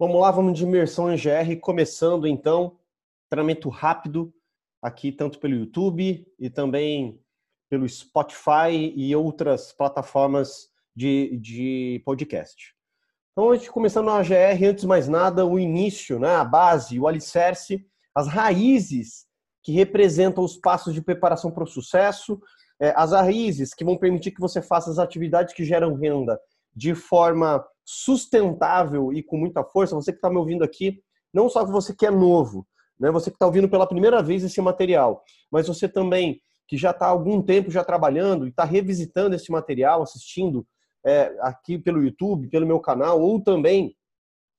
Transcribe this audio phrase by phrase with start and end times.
[0.00, 2.78] Vamos lá, vamos de imersão em GR, começando então,
[3.28, 4.32] treinamento rápido
[4.80, 7.20] aqui tanto pelo YouTube e também
[7.68, 12.76] pelo Spotify e outras plataformas de, de podcast.
[13.32, 17.00] Então, antes de começando na GR, antes de mais nada, o início, né, a base,
[17.00, 17.84] o alicerce,
[18.14, 19.26] as raízes
[19.64, 22.40] que representam os passos de preparação para o sucesso,
[22.80, 26.40] é, as raízes que vão permitir que você faça as atividades que geram renda
[26.74, 31.00] de forma sustentável e com muita força, você que está me ouvindo aqui,
[31.32, 32.66] não só você que é novo,
[32.98, 36.90] né, você que está ouvindo pela primeira vez esse material, mas você também que já
[36.90, 40.66] está há algum tempo já trabalhando e está revisitando esse material, assistindo
[41.04, 43.96] é, aqui pelo YouTube, pelo meu canal, ou também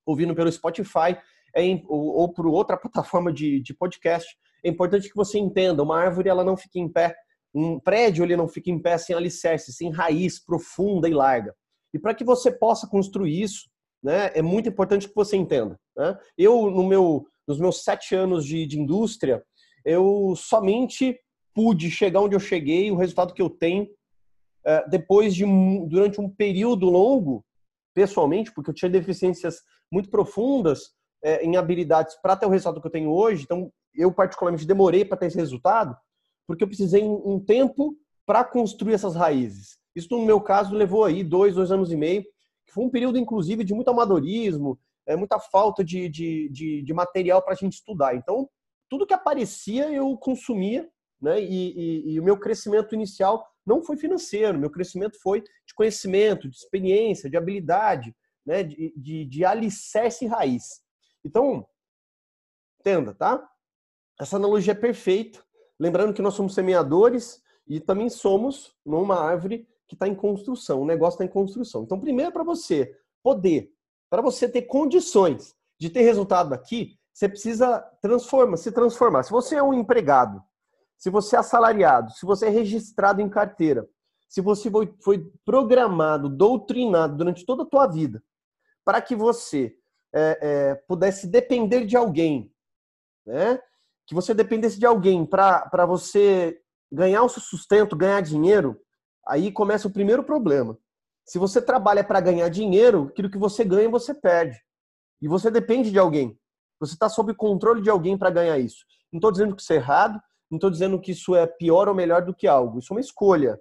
[0.06, 1.16] ouvindo pelo Spotify
[1.56, 6.00] é, ou, ou por outra plataforma de, de podcast, é importante que você entenda, uma
[6.00, 7.16] árvore ela não fica em pé,
[7.54, 11.56] um prédio ele não fica em pé sem alicerce, sem raiz profunda e larga.
[11.94, 13.70] E para que você possa construir isso,
[14.02, 15.80] né, é muito importante que você entenda.
[15.96, 16.18] Né?
[16.38, 19.44] Eu, no meu, nos meus sete anos de, de indústria,
[19.84, 21.20] eu somente
[21.54, 23.88] pude chegar onde eu cheguei, o resultado que eu tenho,
[24.66, 25.46] é, depois de
[25.88, 27.44] durante um período longo,
[27.94, 30.92] pessoalmente, porque eu tinha deficiências muito profundas
[31.24, 33.44] é, em habilidades para ter o resultado que eu tenho hoje.
[33.44, 35.98] Então, eu particularmente demorei para ter esse resultado,
[36.48, 39.79] porque eu precisei um tempo para construir essas raízes.
[39.96, 42.24] Isso, no meu caso, levou aí dois, dois anos e meio,
[42.66, 46.94] que foi um período, inclusive, de muito amadorismo, é, muita falta de, de, de, de
[46.94, 48.16] material para a gente estudar.
[48.16, 48.48] Então,
[48.88, 50.90] tudo que aparecia eu consumia,
[51.22, 51.42] né?
[51.42, 56.48] E, e, e, o meu crescimento inicial não foi financeiro, meu crescimento foi de conhecimento,
[56.48, 58.16] de experiência, de habilidade,
[58.46, 58.64] né?
[58.64, 60.82] De, de, de alicerce e raiz.
[61.26, 61.68] Então,
[62.80, 63.48] entenda, tá?
[64.20, 65.44] Essa analogia é perfeita.
[65.80, 70.86] Lembrando que nós somos semeadores e também somos numa árvore que está em construção, o
[70.86, 71.84] negócio está em construção.
[71.84, 73.74] Então, primeiro, para você poder,
[74.10, 79.24] para você ter condições de ter resultado aqui, você precisa transformar, se transformar.
[79.24, 80.42] Se você é um empregado,
[80.96, 83.90] se você é assalariado, se você é registrado em carteira,
[84.30, 88.24] se você foi, foi programado, doutrinado durante toda a tua vida
[88.86, 89.76] para que você
[90.14, 92.52] é, é, pudesse depender de alguém,
[93.26, 93.60] né?
[94.06, 96.60] que você dependesse de alguém para você
[96.92, 98.80] ganhar o seu sustento, ganhar dinheiro,
[99.30, 100.78] Aí começa o primeiro problema.
[101.24, 104.60] Se você trabalha para ganhar dinheiro, aquilo que você ganha, você perde.
[105.22, 106.36] E você depende de alguém.
[106.80, 108.84] Você está sob controle de alguém para ganhar isso.
[109.12, 110.20] Não estou dizendo que isso é errado,
[110.50, 112.80] não estou dizendo que isso é pior ou melhor do que algo.
[112.80, 113.60] Isso é uma escolha.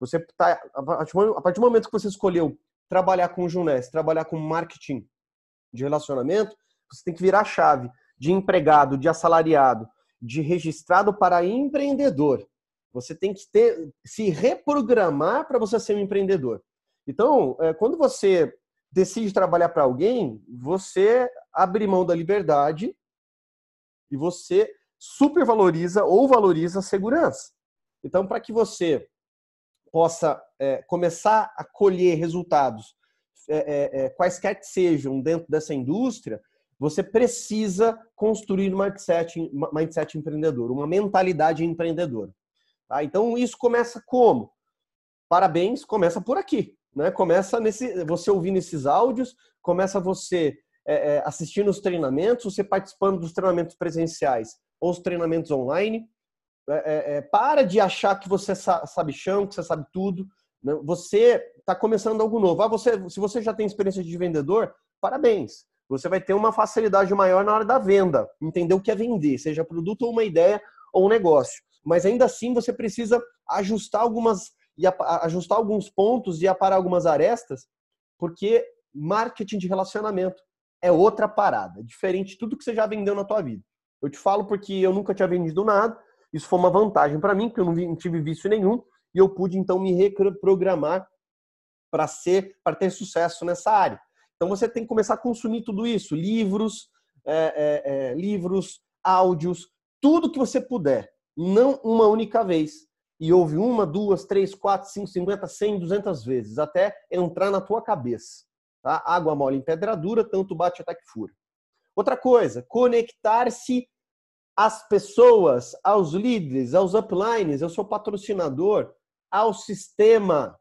[0.00, 4.38] Você tá, a partir do momento que você escolheu trabalhar com o Junés, trabalhar com
[4.38, 5.06] marketing
[5.72, 6.56] de relacionamento,
[6.90, 9.86] você tem que virar a chave de empregado, de assalariado,
[10.22, 12.48] de registrado para empreendedor.
[12.92, 16.62] Você tem que ter, se reprogramar para você ser um empreendedor.
[17.06, 18.52] Então, é, quando você
[18.90, 22.96] decide trabalhar para alguém, você abre mão da liberdade
[24.10, 27.52] e você supervaloriza ou valoriza a segurança.
[28.02, 29.08] Então, para que você
[29.92, 32.96] possa é, começar a colher resultados,
[33.48, 36.40] é, é, é, quaisquer que sejam dentro dessa indústria,
[36.78, 39.40] você precisa construir um mindset,
[39.72, 42.30] mindset empreendedor, uma mentalidade empreendedora.
[42.88, 43.04] Tá?
[43.04, 44.50] Então isso começa como?
[45.28, 46.74] Parabéns, começa por aqui.
[46.96, 47.10] Né?
[47.10, 50.56] Começa nesse, você ouvindo esses áudios, começa você
[50.86, 56.08] é, é, assistindo os treinamentos, você participando dos treinamentos presenciais ou os treinamentos online.
[56.68, 60.26] É, é, é para de achar que você sabe chão, que você sabe tudo.
[60.62, 60.74] Né?
[60.84, 62.62] Você está começando algo novo.
[62.62, 65.66] Ah, você, se você já tem experiência de vendedor, parabéns.
[65.90, 69.38] Você vai ter uma facilidade maior na hora da venda, entender o que é vender,
[69.38, 70.60] seja produto ou uma ideia
[70.92, 74.86] ou um negócio mas ainda assim você precisa ajustar algumas e
[75.22, 77.66] ajustar alguns pontos e aparar algumas arestas,
[78.16, 80.40] porque marketing de relacionamento
[80.80, 83.62] é outra parada, diferente de tudo que você já vendeu na tua vida.
[84.00, 85.98] Eu te falo porque eu nunca tinha vendido nada,
[86.32, 88.80] isso foi uma vantagem para mim, porque eu não tive vício nenhum,
[89.12, 91.08] e eu pude então me reprogramar
[91.90, 94.00] para ser, para ter sucesso nessa área.
[94.36, 96.88] Então você tem que começar a consumir tudo isso, livros,
[97.26, 99.68] é, é, é, livros, áudios,
[100.00, 102.88] tudo que você puder não uma única vez.
[103.20, 107.80] E ouve uma, duas, três, quatro, cinco, cinquenta, cem, duzentas vezes, até entrar na tua
[107.80, 108.44] cabeça.
[108.82, 109.02] Tá?
[109.06, 111.32] Água mole em pedra dura, tanto bate até que fura.
[111.96, 113.88] Outra coisa, conectar-se
[114.56, 118.92] às pessoas, aos líderes, aos uplines, ao seu patrocinador,
[119.30, 120.58] ao sistema.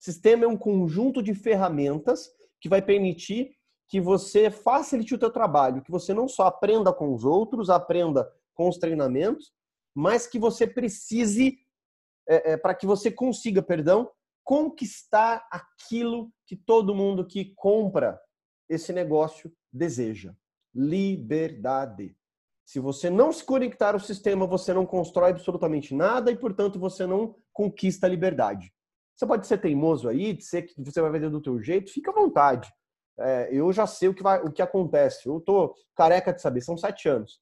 [0.00, 2.28] Sistema é um conjunto de ferramentas
[2.60, 3.56] que vai permitir
[3.88, 8.28] que você facilite o teu trabalho, que você não só aprenda com os outros, aprenda
[8.54, 9.52] com os treinamentos,
[9.94, 11.58] mas que você precise,
[12.28, 14.10] é, é, para que você consiga, perdão,
[14.42, 18.20] conquistar aquilo que todo mundo que compra
[18.68, 20.34] esse negócio deseja?
[20.74, 22.16] Liberdade.
[22.64, 27.06] Se você não se conectar ao sistema, você não constrói absolutamente nada e, portanto, você
[27.06, 28.72] não conquista a liberdade.
[29.14, 32.14] Você pode ser teimoso aí, dizer que você vai vender do teu jeito, fica à
[32.14, 32.72] vontade.
[33.18, 35.28] É, eu já sei o que, vai, o que acontece.
[35.28, 37.40] Eu tô careca de saber, são sete anos.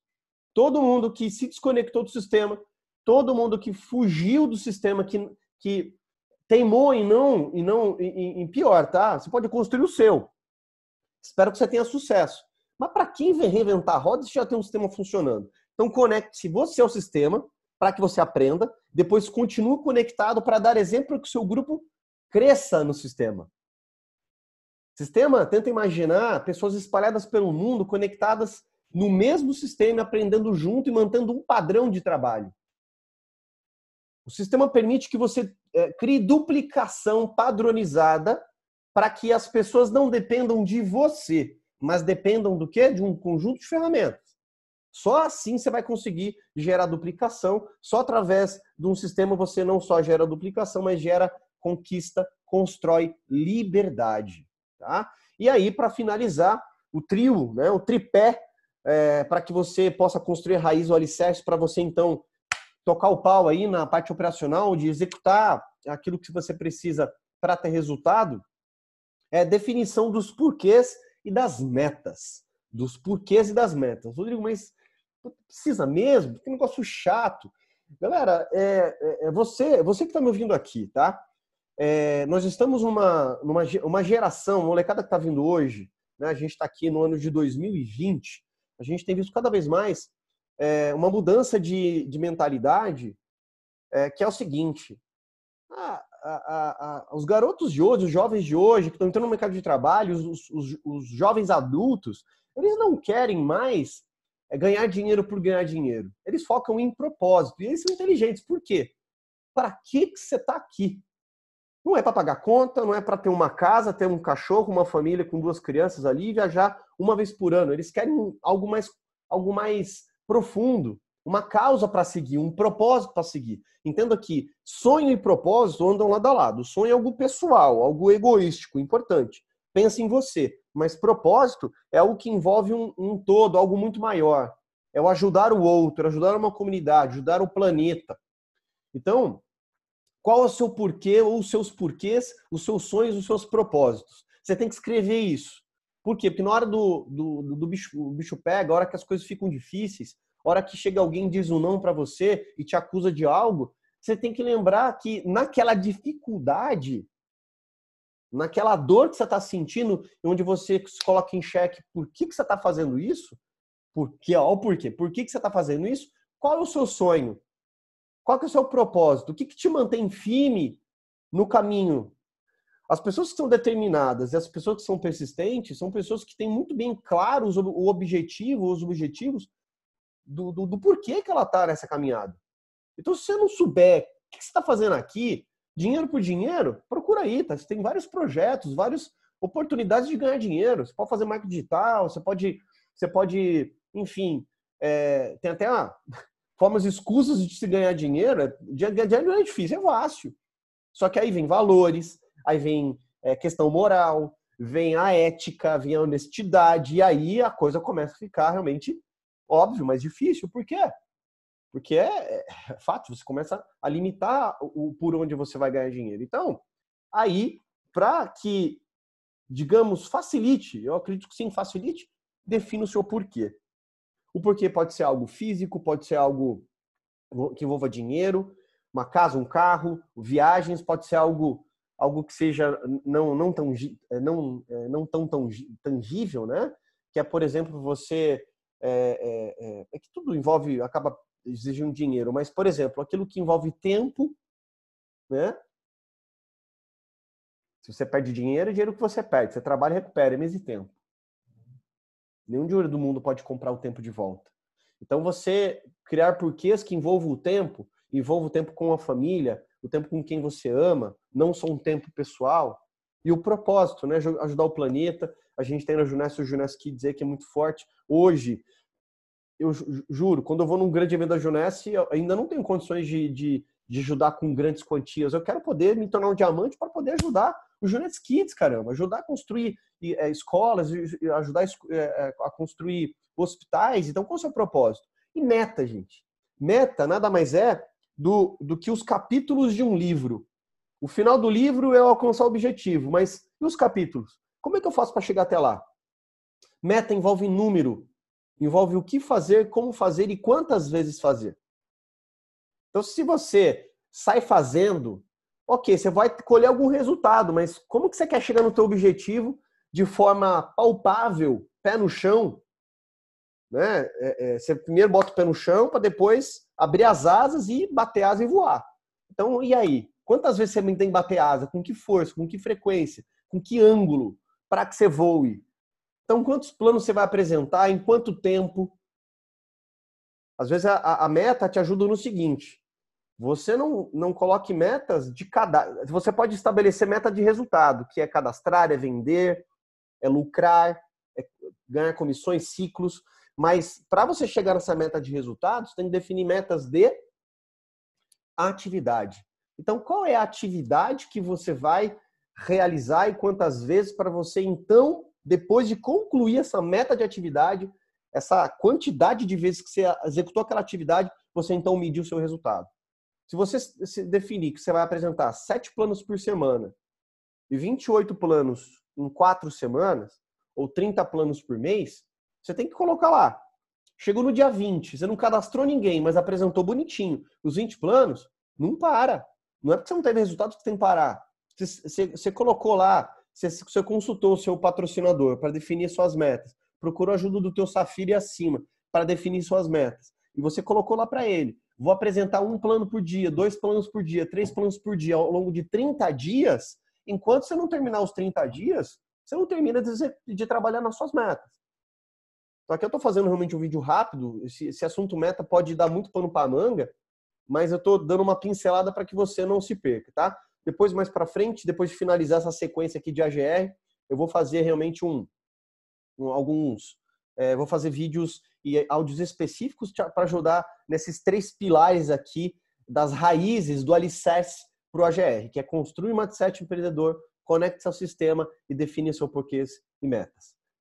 [0.55, 2.61] Todo mundo que se desconectou do sistema,
[3.05, 5.95] todo mundo que fugiu do sistema, que, que
[6.47, 9.19] teimou em não, em não, em, em pior, tá?
[9.19, 10.29] Você pode construir o seu.
[11.23, 12.45] Espero que você tenha sucesso.
[12.79, 15.49] Mas para quem reinventar a roda, você já tem um sistema funcionando.
[15.75, 17.47] Então conecte-se você ao sistema
[17.79, 21.83] para que você aprenda, depois continue conectado para dar exemplo que o seu grupo
[22.31, 23.51] cresça no sistema.
[24.95, 28.63] Sistema, tenta imaginar pessoas espalhadas pelo mundo, conectadas
[28.95, 32.53] no mesmo sistema, aprendendo junto e mantendo um padrão de trabalho.
[34.25, 38.43] O sistema permite que você é, crie duplicação padronizada
[38.95, 42.93] para que as pessoas não dependam de você, mas dependam do quê?
[42.93, 44.21] De um conjunto de ferramentas.
[44.93, 47.67] Só assim você vai conseguir gerar duplicação.
[47.81, 54.47] Só através de um sistema você não só gera duplicação, mas gera conquista, constrói liberdade.
[54.79, 55.11] Tá?
[55.39, 56.63] E aí, para finalizar,
[56.93, 58.39] o trio, né, o tripé,
[58.85, 62.25] é, para que você possa construir raiz ou alicerce, para você então
[62.85, 67.69] tocar o pau aí na parte operacional, de executar aquilo que você precisa para ter
[67.69, 68.43] resultado,
[69.31, 70.95] é definição dos porquês
[71.25, 72.45] e das metas.
[72.73, 74.17] Dos porquês e das metas.
[74.17, 74.73] Rodrigo, mas
[75.47, 76.39] precisa mesmo?
[76.41, 77.51] Que negócio chato.
[78.01, 81.23] Galera, é, é, é você, você que está me ouvindo aqui, tá?
[81.79, 86.29] É, nós estamos numa, numa uma geração, molecada que está vindo hoje, né?
[86.29, 88.45] a gente está aqui no ano de 2020,
[88.83, 90.11] a gente tem visto cada vez mais
[90.59, 93.17] é, uma mudança de, de mentalidade,
[93.93, 94.99] é, que é o seguinte:
[95.71, 99.31] a, a, a, os garotos de hoje, os jovens de hoje, que estão entrando no
[99.31, 102.25] mercado de trabalho, os, os, os jovens adultos,
[102.57, 104.03] eles não querem mais
[104.51, 106.11] é, ganhar dinheiro por ganhar dinheiro.
[106.27, 107.63] Eles focam em propósito.
[107.63, 108.45] E eles são inteligentes.
[108.45, 108.93] Por quê?
[109.55, 111.01] Para que, que você está aqui?
[111.85, 114.85] Não é para pagar conta, não é para ter uma casa, ter um cachorro, uma
[114.85, 117.73] família com duas crianças ali e viajar uma vez por ano.
[117.73, 118.89] Eles querem algo mais,
[119.29, 123.61] algo mais profundo, uma causa para seguir, um propósito para seguir.
[123.85, 126.63] Entenda que sonho e propósito andam lado a lado.
[126.63, 129.45] O sonho é algo pessoal, algo egoístico, importante.
[129.73, 130.57] Pensa em você.
[130.73, 134.53] Mas propósito é algo que envolve um, um todo, algo muito maior.
[134.95, 138.19] É o ajudar o outro, ajudar uma comunidade, ajudar o planeta.
[138.95, 139.43] Então,
[140.23, 144.25] qual é o seu porquê ou os seus porquês, os seus sonhos, os seus propósitos?
[144.43, 145.63] Você tem que escrever isso.
[146.03, 146.31] Por quê?
[146.31, 149.49] Porque na hora do, do, do bicho, bicho pega, a hora que as coisas ficam
[149.49, 153.25] difíceis, a hora que chega alguém diz um não para você e te acusa de
[153.25, 157.07] algo, você tem que lembrar que naquela dificuldade,
[158.33, 162.35] naquela dor que você está sentindo, onde você se coloca em xeque por que, que
[162.35, 163.39] você está fazendo isso,
[163.95, 164.35] por quê?
[164.37, 164.91] O porquê.
[164.91, 166.11] Por que, que você está fazendo isso?
[166.41, 167.41] Qual é o seu sonho?
[168.25, 169.31] Qual é o seu propósito?
[169.31, 170.81] O que, que te mantém firme
[171.31, 172.13] no caminho
[172.93, 176.47] as pessoas que são determinadas e as pessoas que são persistentes são pessoas que têm
[176.47, 179.49] muito bem claros o objetivo, os objetivos
[180.27, 182.37] do, do, do porquê que ela está nessa caminhada.
[182.99, 187.23] Então, se você não souber o que você está fazendo aqui, dinheiro por dinheiro, procura
[187.23, 187.57] aí, tá?
[187.57, 189.11] Você tem vários projetos, várias
[189.41, 190.85] oportunidades de ganhar dinheiro.
[190.87, 192.59] Você pode fazer marketing digital, você pode,
[192.95, 194.47] você pode, enfim,
[194.83, 195.95] é, tem até ah,
[196.61, 198.53] formas escusas de se ganhar dinheiro.
[198.61, 200.37] Ganhar dinheiro não é difícil, é fácil.
[200.93, 206.03] Só que aí vem valores, aí vem é, questão moral, vem a ética, vem a
[206.03, 208.99] honestidade, e aí a coisa começa a ficar realmente
[209.49, 210.49] óbvio, mais difícil.
[210.49, 210.91] Por quê?
[211.73, 212.45] Porque é, é,
[212.79, 216.23] fato, você começa a limitar o por onde você vai ganhar dinheiro.
[216.23, 216.61] Então,
[217.13, 217.59] aí,
[217.93, 218.81] para que,
[219.49, 222.09] digamos, facilite, eu acredito que sim, facilite,
[222.45, 223.55] defina o seu porquê.
[224.35, 226.67] O porquê pode ser algo físico, pode ser algo
[227.57, 228.55] que envolva dinheiro,
[228.93, 231.67] uma casa, um carro, viagens, pode ser algo
[232.03, 233.73] algo que seja não não tão
[234.11, 235.49] é, não é, não tão, tão
[235.83, 236.75] tangível, né?
[237.13, 238.45] Que é, por exemplo, você
[238.81, 241.17] é, é, é, é, que tudo envolve acaba
[241.47, 244.35] exigindo dinheiro, mas por exemplo, aquilo que envolve tempo,
[245.31, 245.57] né?
[247.83, 249.53] Se você perde dinheiro, é dinheiro que você perde.
[249.53, 250.93] Você trabalha e recupera, é mês e tempo.
[252.47, 254.51] Nenhum dinheiro do mundo pode comprar o tempo de volta.
[255.01, 259.89] Então, você criar porquês que envolvam o tempo, envolva o tempo com a família, o
[259.89, 262.79] tempo com quem você ama, não só um tempo pessoal.
[263.25, 264.17] E o propósito, né?
[264.17, 265.33] Ajudar o planeta.
[265.57, 267.85] A gente tem na Juness o Juness que dizer que é muito forte.
[268.09, 268.63] Hoje,
[269.59, 269.71] eu
[270.11, 273.29] juro, quando eu vou num grande evento da Juness, eu ainda não tenho condições de,
[273.29, 275.35] de, de ajudar com grandes quantias.
[275.35, 279.19] Eu quero poder me tornar um diamante para poder ajudar o Junet Kids, caramba, ajudar
[279.19, 280.91] a construir é, escolas,
[281.37, 284.09] ajudar é, a construir hospitais.
[284.09, 285.07] Então, qual é o seu propósito?
[285.35, 286.25] E meta, gente.
[286.61, 287.85] Meta nada mais é
[288.17, 290.47] do, do que os capítulos de um livro.
[291.01, 294.39] O final do livro é alcançar o objetivo, mas e os capítulos?
[294.61, 295.85] Como é que eu faço para chegar até lá?
[296.83, 298.09] Meta envolve número,
[298.61, 301.59] envolve o que fazer, como fazer e quantas vezes fazer.
[302.91, 305.25] Então, se você sai fazendo,
[305.67, 309.59] ok, você vai colher algum resultado, mas como que você quer chegar no teu objetivo
[309.93, 312.63] de forma palpável, pé no chão?
[313.71, 314.01] Né?
[314.01, 317.89] É, é, você primeiro bota o pé no chão para depois abrir as asas e
[317.93, 318.85] bater asa e voar.
[319.31, 320.11] Então, e aí?
[320.25, 321.67] Quantas vezes você tem que bater asa?
[321.67, 322.35] Com que força?
[322.35, 323.25] Com que frequência?
[323.49, 324.37] Com que ângulo?
[324.69, 325.65] Para que você voe?
[326.25, 327.91] Então, quantos planos você vai apresentar?
[327.91, 328.97] Em quanto tempo?
[330.59, 332.81] Às vezes a, a meta te ajuda no seguinte:
[333.39, 336.05] você não, não coloque metas de cada.
[336.07, 339.67] Você pode estabelecer meta de resultado, que é cadastrar, é vender,
[340.21, 341.01] é lucrar,
[341.37, 341.47] é
[341.89, 343.23] ganhar comissões, ciclos.
[343.57, 347.13] Mas para você chegar nessa meta de resultados, tem que definir metas de
[348.57, 349.45] atividade.
[349.79, 352.17] Então, qual é a atividade que você vai
[352.57, 357.93] realizar e quantas vezes para você então depois de concluir essa meta de atividade,
[358.33, 362.87] essa quantidade de vezes que você executou aquela atividade, você então medir o seu resultado.
[363.49, 363.77] Se você
[364.27, 366.95] definir que você vai apresentar sete planos por semana
[367.71, 370.41] e 28 planos em quatro semanas,
[370.75, 372.25] ou 30 planos por mês,
[372.63, 373.61] você tem que colocar lá.
[374.17, 378.97] Chegou no dia 20, você não cadastrou ninguém, mas apresentou bonitinho os 20 planos, não
[378.97, 379.45] para.
[379.83, 381.43] Não é porque você não teve resultado que tem que parar.
[381.77, 386.75] Você, você, você colocou lá você, você consultou o seu patrocinador para definir suas metas,
[387.01, 391.47] procurou ajuda do teu Safira acima para definir suas metas, e você colocou lá para
[391.47, 395.35] ele, vou apresentar um plano por dia, dois planos por dia, três planos por dia
[395.35, 400.01] ao longo de 30 dias, enquanto você não terminar os 30 dias, você não termina
[400.01, 400.11] de,
[400.47, 401.71] de trabalhar nas suas metas.
[402.85, 406.09] Então aqui eu estou fazendo realmente um vídeo rápido, esse, esse assunto meta pode dar
[406.09, 407.11] muito pano para manga,
[407.69, 410.59] mas eu estou dando uma pincelada para que você não se perca, tá?
[410.85, 413.95] Depois, mais para frente, depois de finalizar essa sequência aqui de AGR,
[414.29, 415.47] eu vou fazer realmente um,
[416.39, 417.17] um alguns,
[417.57, 422.75] é, vou fazer vídeos e áudios específicos para ajudar nesses três pilares aqui
[423.09, 428.13] das raízes do alicerce para o AGR, que é construir um mindset empreendedor, conecte ao
[428.13, 430.75] sistema e define seu porquês e metas.